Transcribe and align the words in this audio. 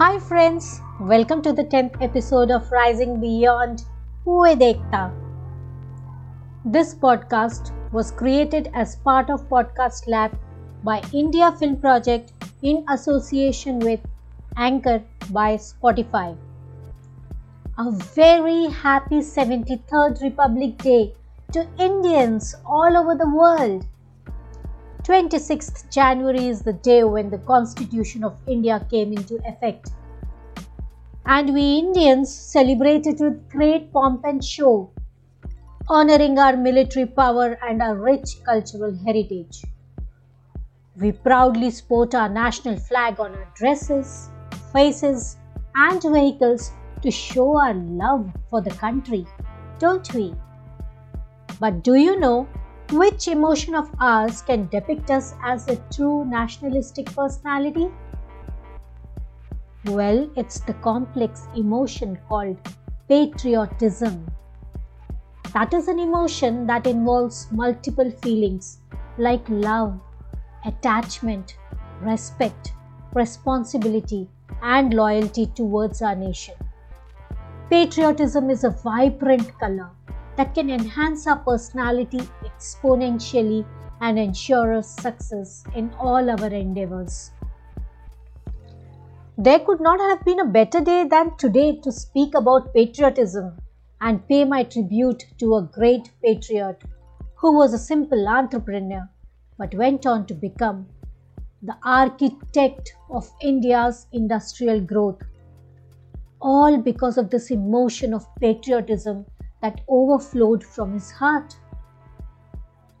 Hi 0.00 0.18
friends, 0.18 0.80
welcome 0.98 1.42
to 1.42 1.52
the 1.52 1.62
10th 1.62 2.00
episode 2.00 2.50
of 2.50 2.72
Rising 2.72 3.20
Beyond 3.20 3.82
Vedekta. 4.24 5.12
This 6.64 6.94
podcast 6.94 7.70
was 7.92 8.10
created 8.10 8.70
as 8.72 8.96
part 8.96 9.28
of 9.28 9.46
Podcast 9.50 10.08
Lab 10.08 10.38
by 10.82 11.02
India 11.12 11.52
Film 11.52 11.76
Project 11.76 12.32
in 12.62 12.82
association 12.88 13.78
with 13.78 14.00
Anchor 14.56 15.02
by 15.32 15.56
Spotify. 15.56 16.34
A 17.76 17.90
very 17.90 18.68
happy 18.68 19.20
73rd 19.20 20.22
Republic 20.22 20.78
Day 20.78 21.12
to 21.52 21.68
Indians 21.78 22.54
all 22.64 22.96
over 22.96 23.14
the 23.14 23.28
world. 23.28 23.84
26th 25.10 25.90
January 25.90 26.46
is 26.46 26.62
the 26.62 26.72
day 26.72 27.02
when 27.02 27.30
the 27.30 27.38
Constitution 27.38 28.22
of 28.22 28.38
India 28.46 28.86
came 28.88 29.12
into 29.12 29.40
effect. 29.44 29.90
And 31.26 31.52
we 31.52 31.78
Indians 31.78 32.32
celebrated 32.32 33.18
with 33.18 33.50
great 33.50 33.92
pomp 33.92 34.20
and 34.22 34.44
show, 34.44 34.92
honoring 35.88 36.38
our 36.38 36.56
military 36.56 37.06
power 37.06 37.58
and 37.68 37.82
our 37.82 37.96
rich 37.96 38.36
cultural 38.44 38.96
heritage. 39.04 39.64
We 40.94 41.10
proudly 41.10 41.72
sport 41.72 42.14
our 42.14 42.28
national 42.28 42.76
flag 42.76 43.18
on 43.18 43.34
our 43.34 43.48
dresses, 43.56 44.30
faces, 44.72 45.38
and 45.74 46.00
vehicles 46.00 46.70
to 47.02 47.10
show 47.10 47.58
our 47.58 47.74
love 47.74 48.30
for 48.48 48.60
the 48.60 48.70
country, 48.70 49.26
don't 49.80 50.14
we? 50.14 50.32
But 51.58 51.82
do 51.82 51.96
you 51.96 52.20
know 52.20 52.46
which 52.92 53.28
emotion 53.28 53.74
of 53.76 53.88
ours 54.00 54.42
can 54.42 54.66
depict 54.66 55.10
us 55.10 55.34
as 55.44 55.68
a 55.68 55.76
true 55.94 56.24
nationalistic 56.24 57.06
personality? 57.06 57.88
Well, 59.84 60.28
it's 60.36 60.60
the 60.60 60.74
complex 60.74 61.46
emotion 61.54 62.18
called 62.28 62.58
patriotism. 63.08 64.26
That 65.52 65.72
is 65.72 65.88
an 65.88 65.98
emotion 65.98 66.66
that 66.66 66.86
involves 66.86 67.48
multiple 67.52 68.10
feelings 68.22 68.78
like 69.18 69.48
love, 69.48 70.00
attachment, 70.64 71.56
respect, 72.00 72.72
responsibility, 73.14 74.28
and 74.62 74.94
loyalty 74.94 75.46
towards 75.46 76.02
our 76.02 76.16
nation. 76.16 76.54
Patriotism 77.70 78.50
is 78.50 78.64
a 78.64 78.70
vibrant 78.70 79.56
color 79.58 79.90
that 80.36 80.54
can 80.54 80.70
enhance 80.70 81.26
our 81.26 81.38
personality 81.38 82.20
exponentially 82.44 83.66
and 84.00 84.18
ensure 84.18 84.74
us 84.74 84.94
success 84.96 85.64
in 85.74 85.92
all 85.98 86.30
our 86.30 86.52
endeavors. 86.52 87.32
There 89.36 89.58
could 89.58 89.80
not 89.80 90.00
have 90.00 90.24
been 90.24 90.40
a 90.40 90.44
better 90.44 90.80
day 90.80 91.04
than 91.08 91.36
today 91.36 91.76
to 91.82 91.90
speak 91.90 92.34
about 92.34 92.74
patriotism 92.74 93.56
and 94.00 94.26
pay 94.28 94.44
my 94.44 94.64
tribute 94.64 95.24
to 95.38 95.56
a 95.56 95.62
great 95.62 96.10
patriot 96.22 96.82
who 97.36 97.56
was 97.56 97.72
a 97.72 97.78
simple 97.78 98.28
entrepreneur 98.28 99.08
but 99.58 99.74
went 99.74 100.06
on 100.06 100.26
to 100.26 100.34
become 100.34 100.86
the 101.62 101.76
architect 101.84 102.94
of 103.10 103.30
India's 103.42 104.06
industrial 104.12 104.80
growth. 104.80 105.22
All 106.40 106.78
because 106.78 107.18
of 107.18 107.28
this 107.28 107.50
emotion 107.50 108.14
of 108.14 108.26
patriotism 108.40 109.26
that 109.62 109.80
overflowed 109.88 110.64
from 110.64 110.92
his 110.92 111.10
heart. 111.10 111.56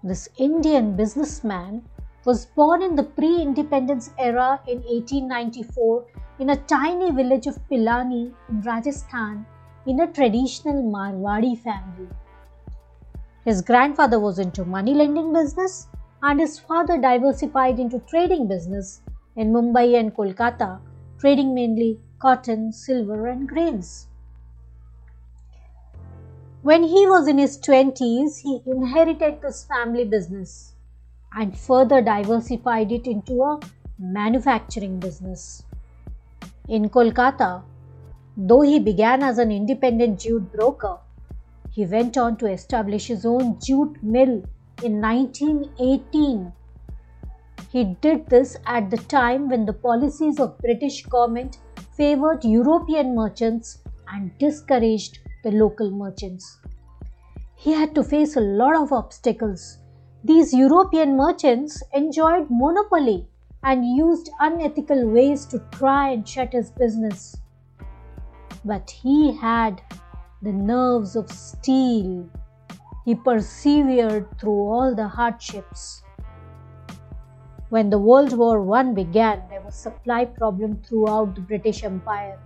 This 0.02 0.28
Indian 0.38 0.96
businessman 0.96 1.84
was 2.24 2.46
born 2.46 2.82
in 2.82 2.96
the 2.96 3.02
pre 3.02 3.40
independence 3.40 4.10
era 4.18 4.60
in 4.66 4.78
1894 4.78 6.06
in 6.38 6.50
a 6.50 6.56
tiny 6.56 7.10
village 7.10 7.46
of 7.46 7.58
Pilani 7.68 8.32
in 8.48 8.60
Rajasthan 8.60 9.46
in 9.86 10.00
a 10.00 10.06
traditional 10.06 10.82
Marwadi 10.82 11.58
family. 11.58 12.08
His 13.44 13.62
grandfather 13.62 14.20
was 14.20 14.38
into 14.38 14.64
money 14.64 14.92
lending 14.92 15.32
business 15.32 15.88
and 16.22 16.38
his 16.38 16.58
father 16.58 16.98
diversified 16.98 17.78
into 17.78 17.98
trading 18.00 18.46
business 18.46 19.00
in 19.36 19.52
Mumbai 19.52 19.98
and 19.98 20.14
Kolkata, 20.14 20.78
trading 21.18 21.54
mainly 21.54 21.98
cotton, 22.18 22.70
silver, 22.70 23.28
and 23.28 23.48
grains. 23.48 24.09
When 26.62 26.82
he 26.82 27.06
was 27.06 27.26
in 27.26 27.38
his 27.38 27.56
20s, 27.58 28.40
he 28.42 28.60
inherited 28.66 29.40
this 29.40 29.64
family 29.64 30.04
business 30.04 30.74
and 31.32 31.56
further 31.56 32.02
diversified 32.02 32.92
it 32.92 33.06
into 33.06 33.42
a 33.42 33.58
manufacturing 33.98 35.00
business. 35.00 35.62
In 36.68 36.90
Kolkata, 36.90 37.62
though 38.36 38.60
he 38.60 38.78
began 38.78 39.22
as 39.22 39.38
an 39.38 39.50
independent 39.50 40.20
jute 40.20 40.52
broker, 40.52 40.98
he 41.70 41.86
went 41.86 42.18
on 42.18 42.36
to 42.36 42.46
establish 42.46 43.06
his 43.06 43.24
own 43.24 43.58
jute 43.58 43.96
mill 44.02 44.42
in 44.82 45.00
1918. 45.00 46.52
He 47.72 47.84
did 48.02 48.28
this 48.28 48.58
at 48.66 48.90
the 48.90 48.98
time 48.98 49.48
when 49.48 49.64
the 49.64 49.72
policies 49.72 50.38
of 50.38 50.58
British 50.58 51.06
government 51.06 51.56
favored 51.96 52.44
European 52.44 53.14
merchants 53.14 53.78
and 54.12 54.36
discouraged 54.38 55.20
the 55.42 55.50
local 55.50 55.90
merchants. 55.90 56.58
He 57.54 57.72
had 57.72 57.94
to 57.94 58.02
face 58.02 58.36
a 58.36 58.40
lot 58.40 58.74
of 58.74 58.92
obstacles. 58.92 59.78
These 60.24 60.52
European 60.54 61.16
merchants 61.16 61.82
enjoyed 61.92 62.46
monopoly 62.50 63.28
and 63.62 63.84
used 63.84 64.30
unethical 64.40 65.08
ways 65.08 65.46
to 65.46 65.62
try 65.72 66.10
and 66.10 66.26
shut 66.26 66.52
his 66.52 66.70
business. 66.70 67.36
But 68.64 68.90
he 68.90 69.32
had 69.36 69.82
the 70.42 70.52
nerves 70.52 71.16
of 71.16 71.30
steel. 71.30 72.28
He 73.04 73.14
persevered 73.14 74.26
through 74.38 74.60
all 74.72 74.94
the 74.94 75.08
hardships. 75.08 76.02
When 77.68 77.90
the 77.90 77.98
World 77.98 78.36
War 78.36 78.74
I 78.74 78.82
began, 78.82 79.42
there 79.48 79.60
was 79.60 79.74
supply 79.74 80.24
problem 80.24 80.82
throughout 80.82 81.34
the 81.34 81.40
British 81.40 81.84
Empire. 81.84 82.38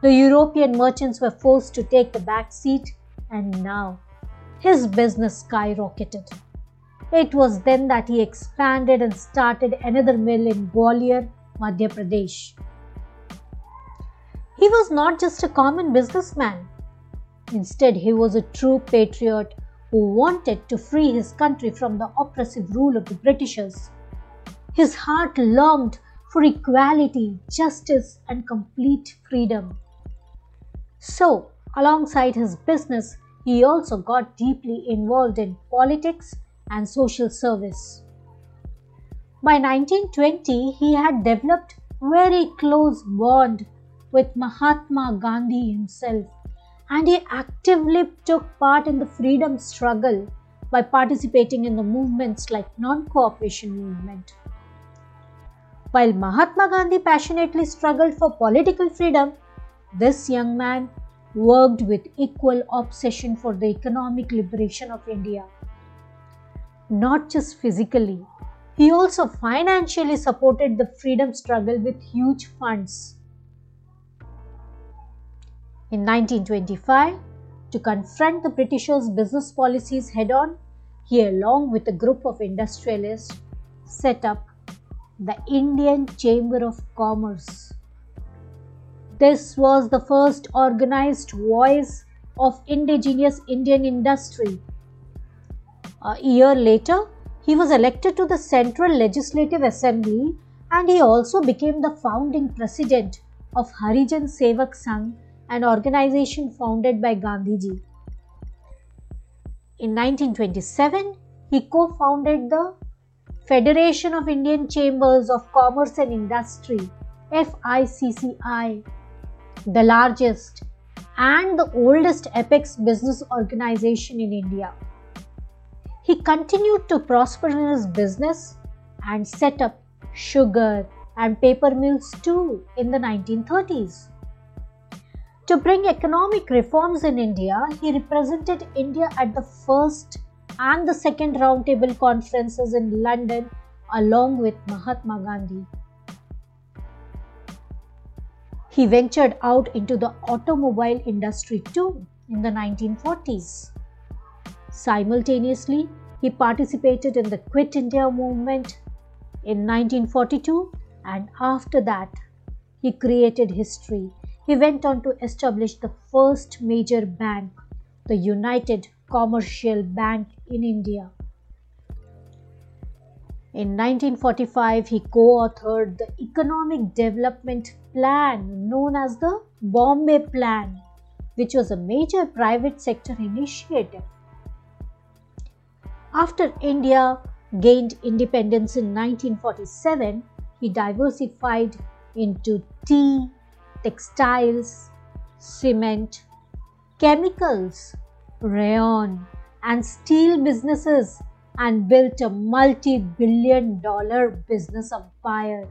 The 0.00 0.12
European 0.14 0.76
merchants 0.76 1.20
were 1.20 1.32
forced 1.32 1.74
to 1.74 1.82
take 1.82 2.12
the 2.12 2.20
back 2.20 2.52
seat, 2.52 2.94
and 3.32 3.64
now 3.64 3.98
his 4.60 4.86
business 4.86 5.42
skyrocketed. 5.42 6.30
It 7.12 7.34
was 7.34 7.62
then 7.62 7.88
that 7.88 8.08
he 8.08 8.20
expanded 8.20 9.02
and 9.02 9.12
started 9.12 9.74
another 9.82 10.16
mill 10.16 10.46
in 10.46 10.68
Gwalior, 10.68 11.28
Madhya 11.58 11.88
Pradesh. 11.88 12.54
He 14.56 14.68
was 14.68 14.92
not 14.92 15.18
just 15.18 15.42
a 15.42 15.48
common 15.48 15.92
businessman. 15.92 16.68
Instead, 17.52 17.96
he 17.96 18.12
was 18.12 18.36
a 18.36 18.42
true 18.42 18.78
patriot 18.78 19.56
who 19.90 20.14
wanted 20.14 20.68
to 20.68 20.78
free 20.78 21.10
his 21.10 21.32
country 21.32 21.70
from 21.70 21.98
the 21.98 22.12
oppressive 22.20 22.70
rule 22.72 22.96
of 22.96 23.04
the 23.06 23.16
Britishers. 23.16 23.90
His 24.74 24.94
heart 24.94 25.36
longed 25.38 25.98
for 26.30 26.44
equality, 26.44 27.40
justice, 27.50 28.20
and 28.28 28.46
complete 28.46 29.16
freedom. 29.28 29.76
So, 30.98 31.50
alongside 31.76 32.34
his 32.34 32.56
business, 32.56 33.16
he 33.44 33.64
also 33.64 33.96
got 33.96 34.36
deeply 34.36 34.84
involved 34.88 35.38
in 35.38 35.56
politics 35.70 36.34
and 36.70 36.88
social 36.88 37.30
service. 37.30 38.02
By 39.42 39.58
1920, 39.58 40.72
he 40.72 40.94
had 40.94 41.22
developed 41.22 41.76
very 42.02 42.50
close 42.58 43.02
bond 43.04 43.66
with 44.12 44.34
Mahatma 44.34 45.18
Gandhi 45.20 45.72
himself 45.72 46.26
and 46.90 47.06
he 47.06 47.20
actively 47.30 48.10
took 48.24 48.46
part 48.58 48.86
in 48.86 48.98
the 48.98 49.06
freedom 49.06 49.58
struggle 49.58 50.26
by 50.70 50.82
participating 50.82 51.64
in 51.64 51.76
the 51.76 51.82
movements 51.82 52.50
like 52.50 52.66
non-cooperation 52.78 53.70
movement. 53.70 54.34
While 55.90 56.12
Mahatma 56.12 56.68
Gandhi 56.68 56.98
passionately 56.98 57.64
struggled 57.64 58.14
for 58.14 58.30
political 58.30 58.90
freedom, 58.90 59.32
this 59.94 60.28
young 60.28 60.56
man 60.56 60.90
worked 61.34 61.82
with 61.82 62.06
equal 62.16 62.62
obsession 62.72 63.36
for 63.36 63.54
the 63.54 63.66
economic 63.66 64.32
liberation 64.32 64.90
of 64.90 65.06
India. 65.08 65.44
Not 66.90 67.30
just 67.30 67.58
physically, 67.58 68.24
he 68.76 68.90
also 68.90 69.26
financially 69.26 70.16
supported 70.16 70.78
the 70.78 70.86
freedom 71.00 71.34
struggle 71.34 71.78
with 71.78 72.02
huge 72.02 72.46
funds. 72.58 73.16
In 75.90 76.04
1925, 76.04 77.18
to 77.70 77.78
confront 77.78 78.42
the 78.42 78.50
Britishers' 78.50 79.10
business 79.10 79.52
policies 79.52 80.10
head 80.10 80.30
on, 80.30 80.56
he, 81.06 81.22
along 81.22 81.70
with 81.70 81.88
a 81.88 81.92
group 81.92 82.24
of 82.24 82.40
industrialists, 82.40 83.38
set 83.84 84.24
up 84.24 84.46
the 85.18 85.36
Indian 85.50 86.06
Chamber 86.16 86.64
of 86.64 86.80
Commerce 86.94 87.72
this 89.18 89.56
was 89.56 89.88
the 89.88 90.00
first 90.00 90.46
organized 90.54 91.32
voice 91.32 92.04
of 92.38 92.60
indigenous 92.66 93.40
Indian 93.48 93.84
industry. 93.84 94.60
A 96.02 96.16
year 96.20 96.54
later, 96.54 97.08
he 97.44 97.56
was 97.56 97.70
elected 97.70 98.16
to 98.16 98.26
the 98.26 98.38
Central 98.38 98.96
Legislative 98.96 99.62
Assembly 99.62 100.36
and 100.70 100.88
he 100.88 101.00
also 101.00 101.40
became 101.40 101.80
the 101.80 101.96
founding 102.02 102.48
president 102.50 103.20
of 103.56 103.72
Harijan 103.72 104.28
Sevak 104.28 104.74
Sangh, 104.74 105.14
an 105.48 105.64
organization 105.64 106.50
founded 106.50 107.00
by 107.00 107.14
Gandhiji. 107.14 107.80
In 109.78 109.94
1927, 109.94 111.14
he 111.50 111.62
co 111.62 111.88
founded 111.88 112.50
the 112.50 112.74
Federation 113.46 114.12
of 114.12 114.28
Indian 114.28 114.68
Chambers 114.68 115.30
of 115.30 115.50
Commerce 115.52 115.96
and 115.98 116.12
Industry, 116.12 116.78
FICCI, 117.32 118.84
the 119.66 119.82
largest 119.82 120.62
and 121.16 121.58
the 121.58 121.70
oldest 121.72 122.28
apex 122.34 122.76
business 122.76 123.22
organization 123.32 124.20
in 124.20 124.32
India. 124.32 124.72
He 126.04 126.22
continued 126.22 126.88
to 126.88 126.98
prosper 127.00 127.48
in 127.48 127.68
his 127.68 127.86
business 127.86 128.56
and 129.06 129.26
set 129.26 129.60
up 129.60 129.82
sugar 130.14 130.86
and 131.16 131.40
paper 131.40 131.74
mills 131.74 132.14
too 132.22 132.64
in 132.76 132.90
the 132.90 132.98
1930s. 132.98 134.08
To 135.46 135.56
bring 135.56 135.86
economic 135.86 136.50
reforms 136.50 137.04
in 137.04 137.18
India, 137.18 137.58
he 137.80 137.92
represented 137.92 138.66
India 138.76 139.08
at 139.18 139.34
the 139.34 139.42
first 139.42 140.18
and 140.58 140.86
the 140.86 140.94
second 140.94 141.36
roundtable 141.36 141.98
conferences 141.98 142.74
in 142.74 143.02
London 143.02 143.48
along 143.94 144.38
with 144.38 144.54
Mahatma 144.66 145.20
Gandhi. 145.24 145.66
He 148.78 148.86
ventured 148.86 149.36
out 149.42 149.74
into 149.74 149.96
the 149.96 150.14
automobile 150.28 151.02
industry 151.04 151.58
too 151.58 152.06
in 152.28 152.42
the 152.42 152.50
1940s. 152.50 153.72
Simultaneously, 154.70 155.88
he 156.20 156.30
participated 156.30 157.16
in 157.16 157.28
the 157.28 157.38
Quit 157.38 157.74
India 157.74 158.08
movement 158.08 158.78
in 159.42 159.66
1942 159.66 160.72
and 161.04 161.28
after 161.40 161.80
that, 161.80 162.08
he 162.80 162.92
created 162.92 163.50
history. 163.50 164.12
He 164.46 164.54
went 164.54 164.84
on 164.84 165.02
to 165.02 165.16
establish 165.24 165.74
the 165.74 165.90
first 166.12 166.62
major 166.62 167.04
bank, 167.04 167.50
the 168.06 168.14
United 168.14 168.86
Commercial 169.10 169.82
Bank 169.82 170.28
in 170.52 170.62
India. 170.62 171.10
In 173.54 173.76
1945, 173.76 174.88
he 174.88 175.00
co 175.00 175.48
authored 175.48 175.96
the 175.96 176.08
Economic 176.20 176.94
Development 176.94 177.74
Plan 177.94 178.68
known 178.68 178.94
as 178.94 179.16
the 179.16 179.40
Bombay 179.62 180.18
Plan, 180.18 180.82
which 181.34 181.54
was 181.54 181.70
a 181.70 181.76
major 181.76 182.26
private 182.26 182.78
sector 182.78 183.16
initiative. 183.18 184.02
After 186.12 186.52
India 186.60 187.18
gained 187.60 187.94
independence 188.02 188.76
in 188.76 188.94
1947, 188.94 190.22
he 190.60 190.68
diversified 190.68 191.74
into 192.14 192.62
tea, 192.84 193.30
textiles, 193.82 194.90
cement, 195.38 196.24
chemicals, 196.98 197.96
rayon, 198.40 199.26
and 199.62 199.84
steel 199.84 200.44
businesses 200.44 201.22
and 201.58 201.88
built 201.88 202.20
a 202.20 202.30
multi 202.30 202.98
billion 202.98 203.80
dollar 203.80 204.30
business 204.30 204.92
empire. 204.92 205.66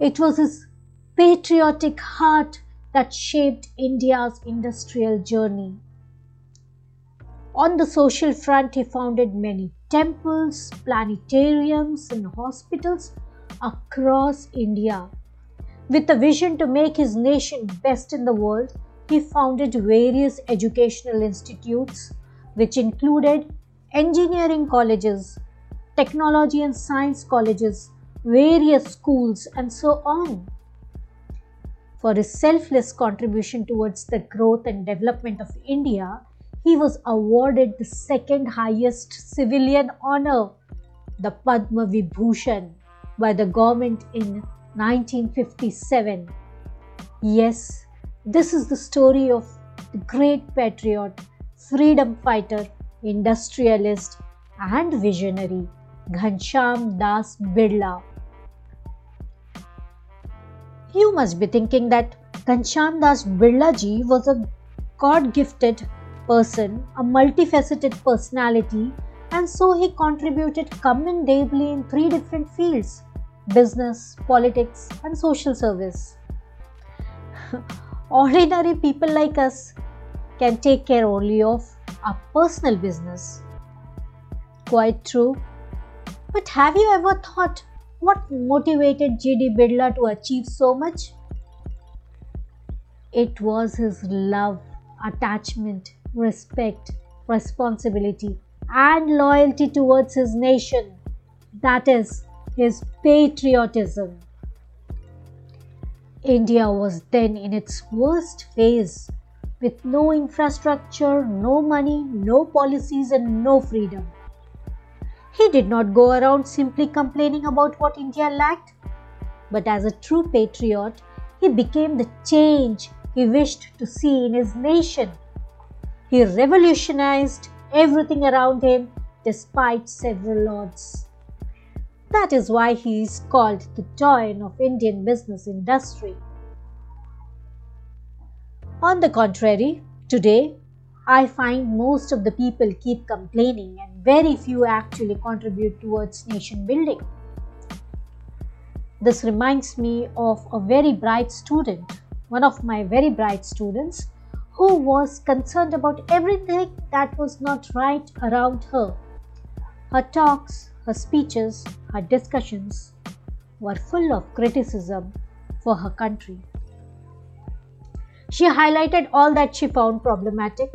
It 0.00 0.18
was 0.18 0.36
his 0.36 0.66
patriotic 1.16 2.00
heart 2.00 2.60
that 2.92 3.14
shaped 3.14 3.68
India's 3.78 4.40
industrial 4.44 5.18
journey. 5.20 5.76
On 7.54 7.76
the 7.76 7.86
social 7.86 8.32
front, 8.32 8.74
he 8.74 8.82
founded 8.82 9.34
many 9.34 9.70
temples, 9.88 10.70
planetariums, 10.84 12.10
and 12.10 12.26
hospitals 12.34 13.12
across 13.62 14.48
India. 14.52 15.08
With 15.88 16.08
a 16.10 16.16
vision 16.16 16.56
to 16.58 16.66
make 16.66 16.96
his 16.96 17.14
nation 17.14 17.66
best 17.82 18.12
in 18.12 18.24
the 18.24 18.32
world, 18.32 18.72
he 19.08 19.20
founded 19.20 19.74
various 19.74 20.40
educational 20.48 21.22
institutes, 21.22 22.14
which 22.54 22.78
included 22.78 23.52
engineering 23.94 24.66
colleges, 24.68 25.38
technology 25.96 26.62
and 26.62 26.74
science 26.74 27.24
colleges, 27.24 27.90
various 28.24 28.84
schools, 28.84 29.46
and 29.56 29.72
so 29.72 30.02
on. 30.06 30.48
For 32.00 32.14
his 32.14 32.32
selfless 32.32 32.92
contribution 32.92 33.66
towards 33.66 34.06
the 34.06 34.20
growth 34.20 34.66
and 34.66 34.86
development 34.86 35.40
of 35.40 35.50
India, 35.66 36.20
he 36.64 36.76
was 36.76 36.98
awarded 37.06 37.74
the 37.78 37.84
second 37.84 38.46
highest 38.46 39.12
civilian 39.12 39.90
honor, 40.02 40.50
the 41.18 41.30
Padma 41.30 41.86
Vibhushan, 41.86 42.72
by 43.18 43.32
the 43.32 43.46
government 43.46 44.04
in 44.14 44.42
1957. 44.74 46.28
Yes, 47.20 47.86
this 48.24 48.54
is 48.54 48.68
the 48.68 48.76
story 48.76 49.30
of 49.30 49.46
the 49.92 49.98
great 49.98 50.54
patriot, 50.54 51.20
freedom 51.56 52.16
fighter, 52.24 52.66
industrialist, 53.02 54.18
and 54.58 54.94
visionary 54.94 55.68
Ghanshyam 56.10 56.98
Das 56.98 57.36
Birla. 57.36 58.02
You 60.94 61.12
must 61.14 61.40
be 61.40 61.46
thinking 61.46 61.88
that 61.88 62.16
Ghanshyam 62.46 63.00
Das 63.00 63.24
Birla 63.24 63.76
ji 63.76 64.02
was 64.04 64.28
a 64.28 64.48
God 64.98 65.32
gifted 65.32 65.86
person, 66.26 66.84
a 66.96 67.02
multifaceted 67.02 68.00
personality, 68.04 68.92
and 69.32 69.48
so 69.48 69.72
he 69.78 69.90
contributed 69.92 70.70
commendably 70.70 71.72
in 71.72 71.84
three 71.84 72.08
different 72.08 72.48
fields 72.50 73.02
business, 73.54 74.16
politics, 74.28 74.88
and 75.02 75.18
social 75.18 75.54
service. 75.54 76.16
Ordinary 78.10 78.76
people 78.76 79.12
like 79.12 79.38
us 79.38 79.74
can 80.38 80.58
take 80.58 80.86
care 80.86 81.06
only 81.06 81.42
of 81.42 81.64
our 82.04 82.20
personal 82.32 82.76
business. 82.76 83.42
Quite 84.68 85.04
true. 85.04 85.36
But 86.32 86.48
have 86.48 86.76
you 86.76 86.90
ever 86.94 87.20
thought 87.20 87.62
what 88.00 88.30
motivated 88.30 89.20
G.D. 89.20 89.54
Birla 89.58 89.94
to 89.94 90.06
achieve 90.06 90.46
so 90.46 90.74
much? 90.74 91.12
It 93.12 93.40
was 93.40 93.74
his 93.74 94.02
love, 94.04 94.60
attachment, 95.06 95.94
respect, 96.14 96.92
responsibility, 97.26 98.38
and 98.70 99.16
loyalty 99.16 99.68
towards 99.68 100.14
his 100.14 100.34
nation. 100.34 100.94
That 101.60 101.86
is, 101.88 102.24
his 102.56 102.82
patriotism. 103.02 104.18
India 106.24 106.70
was 106.70 107.02
then 107.10 107.36
in 107.36 107.52
its 107.52 107.82
worst 107.92 108.46
phase 108.54 109.10
with 109.62 109.84
no 109.84 110.12
infrastructure, 110.12 111.24
no 111.24 111.62
money, 111.62 112.04
no 112.12 112.44
policies, 112.44 113.12
and 113.12 113.44
no 113.44 113.60
freedom. 113.60 114.06
He 115.32 115.48
did 115.50 115.68
not 115.68 115.94
go 115.94 116.10
around 116.10 116.46
simply 116.46 116.86
complaining 116.86 117.46
about 117.46 117.80
what 117.80 117.96
India 117.96 118.28
lacked, 118.28 118.74
but 119.50 119.66
as 119.66 119.84
a 119.84 119.90
true 119.90 120.28
patriot, 120.32 121.00
he 121.40 121.48
became 121.48 121.96
the 121.96 122.08
change 122.26 122.90
he 123.14 123.26
wished 123.26 123.78
to 123.78 123.86
see 123.86 124.26
in 124.26 124.34
his 124.34 124.54
nation. 124.54 125.10
He 126.10 126.24
revolutionized 126.24 127.48
everything 127.72 128.24
around 128.24 128.62
him 128.62 128.90
despite 129.24 129.88
several 129.88 130.48
odds. 130.48 131.06
That 132.10 132.32
is 132.32 132.50
why 132.50 132.74
he 132.74 133.02
is 133.02 133.22
called 133.30 133.66
the 133.74 133.82
Doyen 133.96 134.42
of 134.42 134.60
Indian 134.60 135.04
business 135.04 135.46
industry. 135.46 136.14
On 138.82 138.98
the 138.98 139.08
contrary, 139.08 139.80
today 140.08 140.56
I 141.06 141.28
find 141.28 141.78
most 141.78 142.10
of 142.10 142.24
the 142.24 142.32
people 142.32 142.74
keep 142.80 143.06
complaining 143.06 143.78
and 143.80 144.04
very 144.04 144.34
few 144.34 144.66
actually 144.66 145.14
contribute 145.22 145.80
towards 145.80 146.26
nation 146.26 146.66
building. 146.66 147.00
This 149.00 149.22
reminds 149.22 149.78
me 149.78 150.08
of 150.16 150.44
a 150.52 150.58
very 150.58 150.92
bright 150.92 151.30
student, 151.30 152.00
one 152.28 152.42
of 152.42 152.64
my 152.64 152.82
very 152.82 153.08
bright 153.08 153.44
students, 153.44 154.08
who 154.50 154.74
was 154.74 155.20
concerned 155.20 155.74
about 155.74 156.10
everything 156.10 156.72
that 156.90 157.16
was 157.16 157.40
not 157.40 157.68
right 157.76 158.10
around 158.20 158.64
her. 158.72 158.96
Her 159.92 160.02
talks, 160.02 160.70
her 160.86 160.94
speeches, 160.94 161.64
her 161.92 162.00
discussions 162.02 162.94
were 163.60 163.76
full 163.76 164.12
of 164.12 164.34
criticism 164.34 165.12
for 165.62 165.76
her 165.76 165.90
country. 165.90 166.40
She 168.32 168.48
highlighted 168.48 169.10
all 169.12 169.34
that 169.34 169.54
she 169.54 169.66
found 169.66 170.02
problematic. 170.02 170.72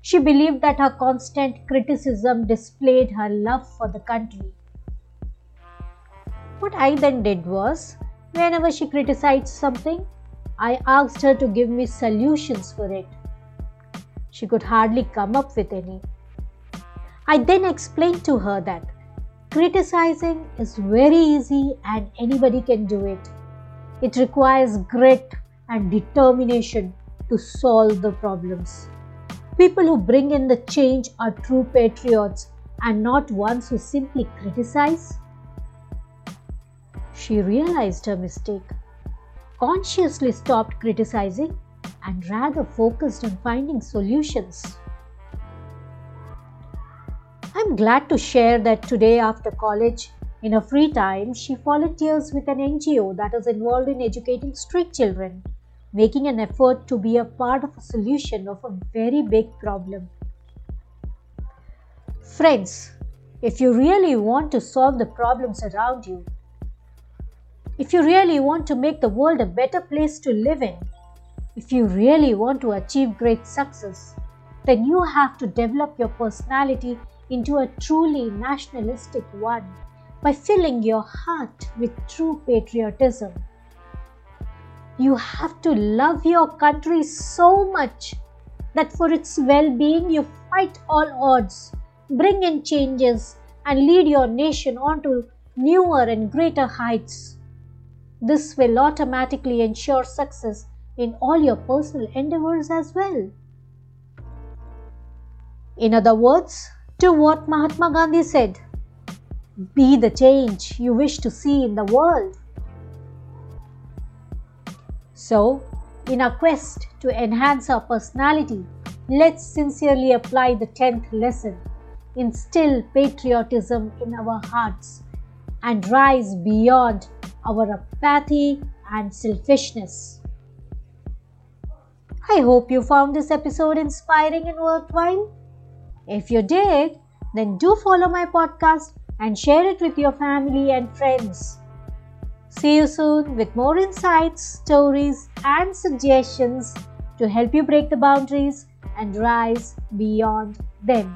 She 0.00 0.18
believed 0.18 0.62
that 0.62 0.78
her 0.78 0.88
constant 0.88 1.56
criticism 1.68 2.46
displayed 2.46 3.10
her 3.10 3.28
love 3.28 3.68
for 3.76 3.88
the 3.88 4.00
country. 4.00 4.54
What 6.60 6.74
I 6.74 6.94
then 6.94 7.22
did 7.22 7.44
was, 7.44 7.98
whenever 8.32 8.70
she 8.70 8.88
criticized 8.88 9.48
something, 9.48 10.06
I 10.58 10.80
asked 10.86 11.20
her 11.20 11.34
to 11.34 11.46
give 11.46 11.68
me 11.68 11.84
solutions 11.84 12.72
for 12.72 12.90
it. 12.90 13.06
She 14.30 14.46
could 14.46 14.62
hardly 14.62 15.04
come 15.12 15.36
up 15.36 15.54
with 15.58 15.70
any. 15.70 16.00
I 17.26 17.36
then 17.36 17.66
explained 17.66 18.24
to 18.24 18.38
her 18.38 18.62
that 18.62 18.86
criticizing 19.50 20.48
is 20.58 20.78
very 20.78 21.18
easy 21.18 21.74
and 21.84 22.10
anybody 22.18 22.62
can 22.62 22.86
do 22.86 23.04
it. 23.04 23.28
It 24.00 24.16
requires 24.16 24.78
grit 24.78 25.34
and 25.68 25.90
determination 25.90 26.92
to 27.28 27.38
solve 27.38 28.00
the 28.00 28.12
problems. 28.12 28.88
People 29.56 29.84
who 29.84 29.98
bring 29.98 30.30
in 30.30 30.46
the 30.46 30.56
change 30.68 31.10
are 31.18 31.30
true 31.30 31.64
patriots 31.72 32.48
and 32.82 33.02
not 33.02 33.30
ones 33.30 33.68
who 33.68 33.76
simply 33.76 34.28
criticize. 34.40 35.18
She 37.14 37.42
realized 37.42 38.06
her 38.06 38.16
mistake, 38.16 38.62
consciously 39.58 40.32
stopped 40.32 40.78
criticizing, 40.80 41.58
and 42.06 42.28
rather 42.30 42.64
focused 42.64 43.24
on 43.24 43.36
finding 43.42 43.80
solutions. 43.80 44.78
I'm 47.54 47.76
glad 47.76 48.08
to 48.08 48.16
share 48.16 48.58
that 48.60 48.82
today, 48.82 49.18
after 49.18 49.50
college, 49.50 50.12
in 50.42 50.52
her 50.52 50.60
free 50.60 50.92
time, 50.92 51.34
she 51.34 51.56
volunteers 51.56 52.32
with 52.32 52.46
an 52.46 52.58
NGO 52.58 53.16
that 53.16 53.34
is 53.34 53.48
involved 53.48 53.88
in 53.88 54.00
educating 54.00 54.54
street 54.54 54.92
children, 54.92 55.42
making 55.92 56.26
an 56.26 56.38
effort 56.38 56.86
to 56.88 56.98
be 56.98 57.16
a 57.16 57.24
part 57.24 57.64
of 57.64 57.76
a 57.76 57.80
solution 57.80 58.48
of 58.48 58.62
a 58.64 58.76
very 58.92 59.22
big 59.22 59.46
problem. 59.58 60.08
Friends, 62.22 62.92
if 63.40 63.60
you 63.60 63.72
really 63.72 64.16
want 64.16 64.52
to 64.52 64.60
solve 64.60 64.98
the 64.98 65.06
problems 65.06 65.62
around 65.62 66.06
you, 66.06 66.24
if 67.78 67.92
you 67.92 68.02
really 68.02 68.40
want 68.40 68.66
to 68.66 68.74
make 68.74 69.00
the 69.00 69.08
world 69.08 69.40
a 69.40 69.46
better 69.46 69.80
place 69.80 70.18
to 70.20 70.32
live 70.32 70.62
in, 70.62 70.76
if 71.56 71.72
you 71.72 71.86
really 71.86 72.34
want 72.34 72.60
to 72.60 72.72
achieve 72.72 73.16
great 73.16 73.46
success, 73.46 74.14
then 74.64 74.84
you 74.84 75.02
have 75.02 75.38
to 75.38 75.46
develop 75.46 75.98
your 75.98 76.08
personality 76.08 76.98
into 77.30 77.58
a 77.58 77.68
truly 77.80 78.30
nationalistic 78.30 79.24
one 79.34 79.64
by 80.22 80.32
filling 80.32 80.82
your 80.82 81.02
heart 81.02 81.70
with 81.78 81.90
true 82.08 82.42
patriotism. 82.46 83.32
You 84.98 85.14
have 85.14 85.60
to 85.62 85.70
love 85.70 86.26
your 86.26 86.48
country 86.48 87.02
so 87.04 87.70
much 87.70 88.14
that 88.74 88.92
for 88.92 89.12
its 89.12 89.38
well 89.38 89.70
being 89.70 90.10
you 90.10 90.26
fight 90.50 90.78
all 90.88 91.08
odds, 91.22 91.72
bring 92.10 92.42
in 92.42 92.62
changes, 92.64 93.36
and 93.64 93.86
lead 93.86 94.08
your 94.08 94.26
nation 94.26 94.76
on 94.76 95.02
to 95.02 95.24
newer 95.56 96.02
and 96.02 96.32
greater 96.32 96.66
heights. 96.66 97.36
This 98.20 98.56
will 98.56 98.78
automatically 98.78 99.60
ensure 99.60 100.02
success 100.02 100.66
in 100.96 101.14
all 101.20 101.40
your 101.40 101.56
personal 101.56 102.08
endeavors 102.14 102.70
as 102.70 102.92
well. 102.94 103.30
In 105.76 105.94
other 105.94 106.14
words, 106.14 106.68
to 106.98 107.12
what 107.12 107.48
Mahatma 107.48 107.92
Gandhi 107.92 108.24
said 108.24 108.58
be 109.74 109.96
the 109.96 110.10
change 110.10 110.78
you 110.80 110.92
wish 110.92 111.18
to 111.18 111.30
see 111.30 111.62
in 111.64 111.76
the 111.76 111.84
world. 111.84 112.36
So, 115.28 115.62
in 116.06 116.22
our 116.22 116.34
quest 116.38 116.86
to 117.00 117.10
enhance 117.10 117.68
our 117.68 117.82
personality, 117.82 118.64
let's 119.10 119.44
sincerely 119.44 120.12
apply 120.12 120.54
the 120.54 120.68
10th 120.68 121.12
lesson, 121.12 121.54
instill 122.16 122.82
patriotism 122.94 123.92
in 124.02 124.14
our 124.14 124.40
hearts, 124.46 125.02
and 125.62 125.86
rise 125.90 126.34
beyond 126.34 127.08
our 127.44 127.70
apathy 127.74 128.62
and 128.90 129.14
selfishness. 129.14 130.22
I 132.30 132.40
hope 132.40 132.70
you 132.70 132.80
found 132.80 133.14
this 133.14 133.30
episode 133.30 133.76
inspiring 133.76 134.48
and 134.48 134.58
worthwhile. 134.58 135.30
If 136.06 136.30
you 136.30 136.40
did, 136.40 136.98
then 137.34 137.58
do 137.58 137.76
follow 137.84 138.08
my 138.08 138.24
podcast 138.24 138.94
and 139.20 139.38
share 139.38 139.68
it 139.68 139.82
with 139.82 139.98
your 139.98 140.12
family 140.12 140.70
and 140.70 140.88
friends. 140.96 141.58
See 142.58 142.76
you 142.76 142.88
soon 142.88 143.36
with 143.36 143.54
more 143.54 143.76
insights, 143.76 144.42
stories, 144.42 145.28
and 145.44 145.76
suggestions 145.76 146.74
to 147.16 147.28
help 147.28 147.54
you 147.54 147.62
break 147.62 147.88
the 147.88 147.96
boundaries 147.96 148.66
and 148.96 149.14
rise 149.14 149.76
beyond 149.96 150.58
them. 150.82 151.14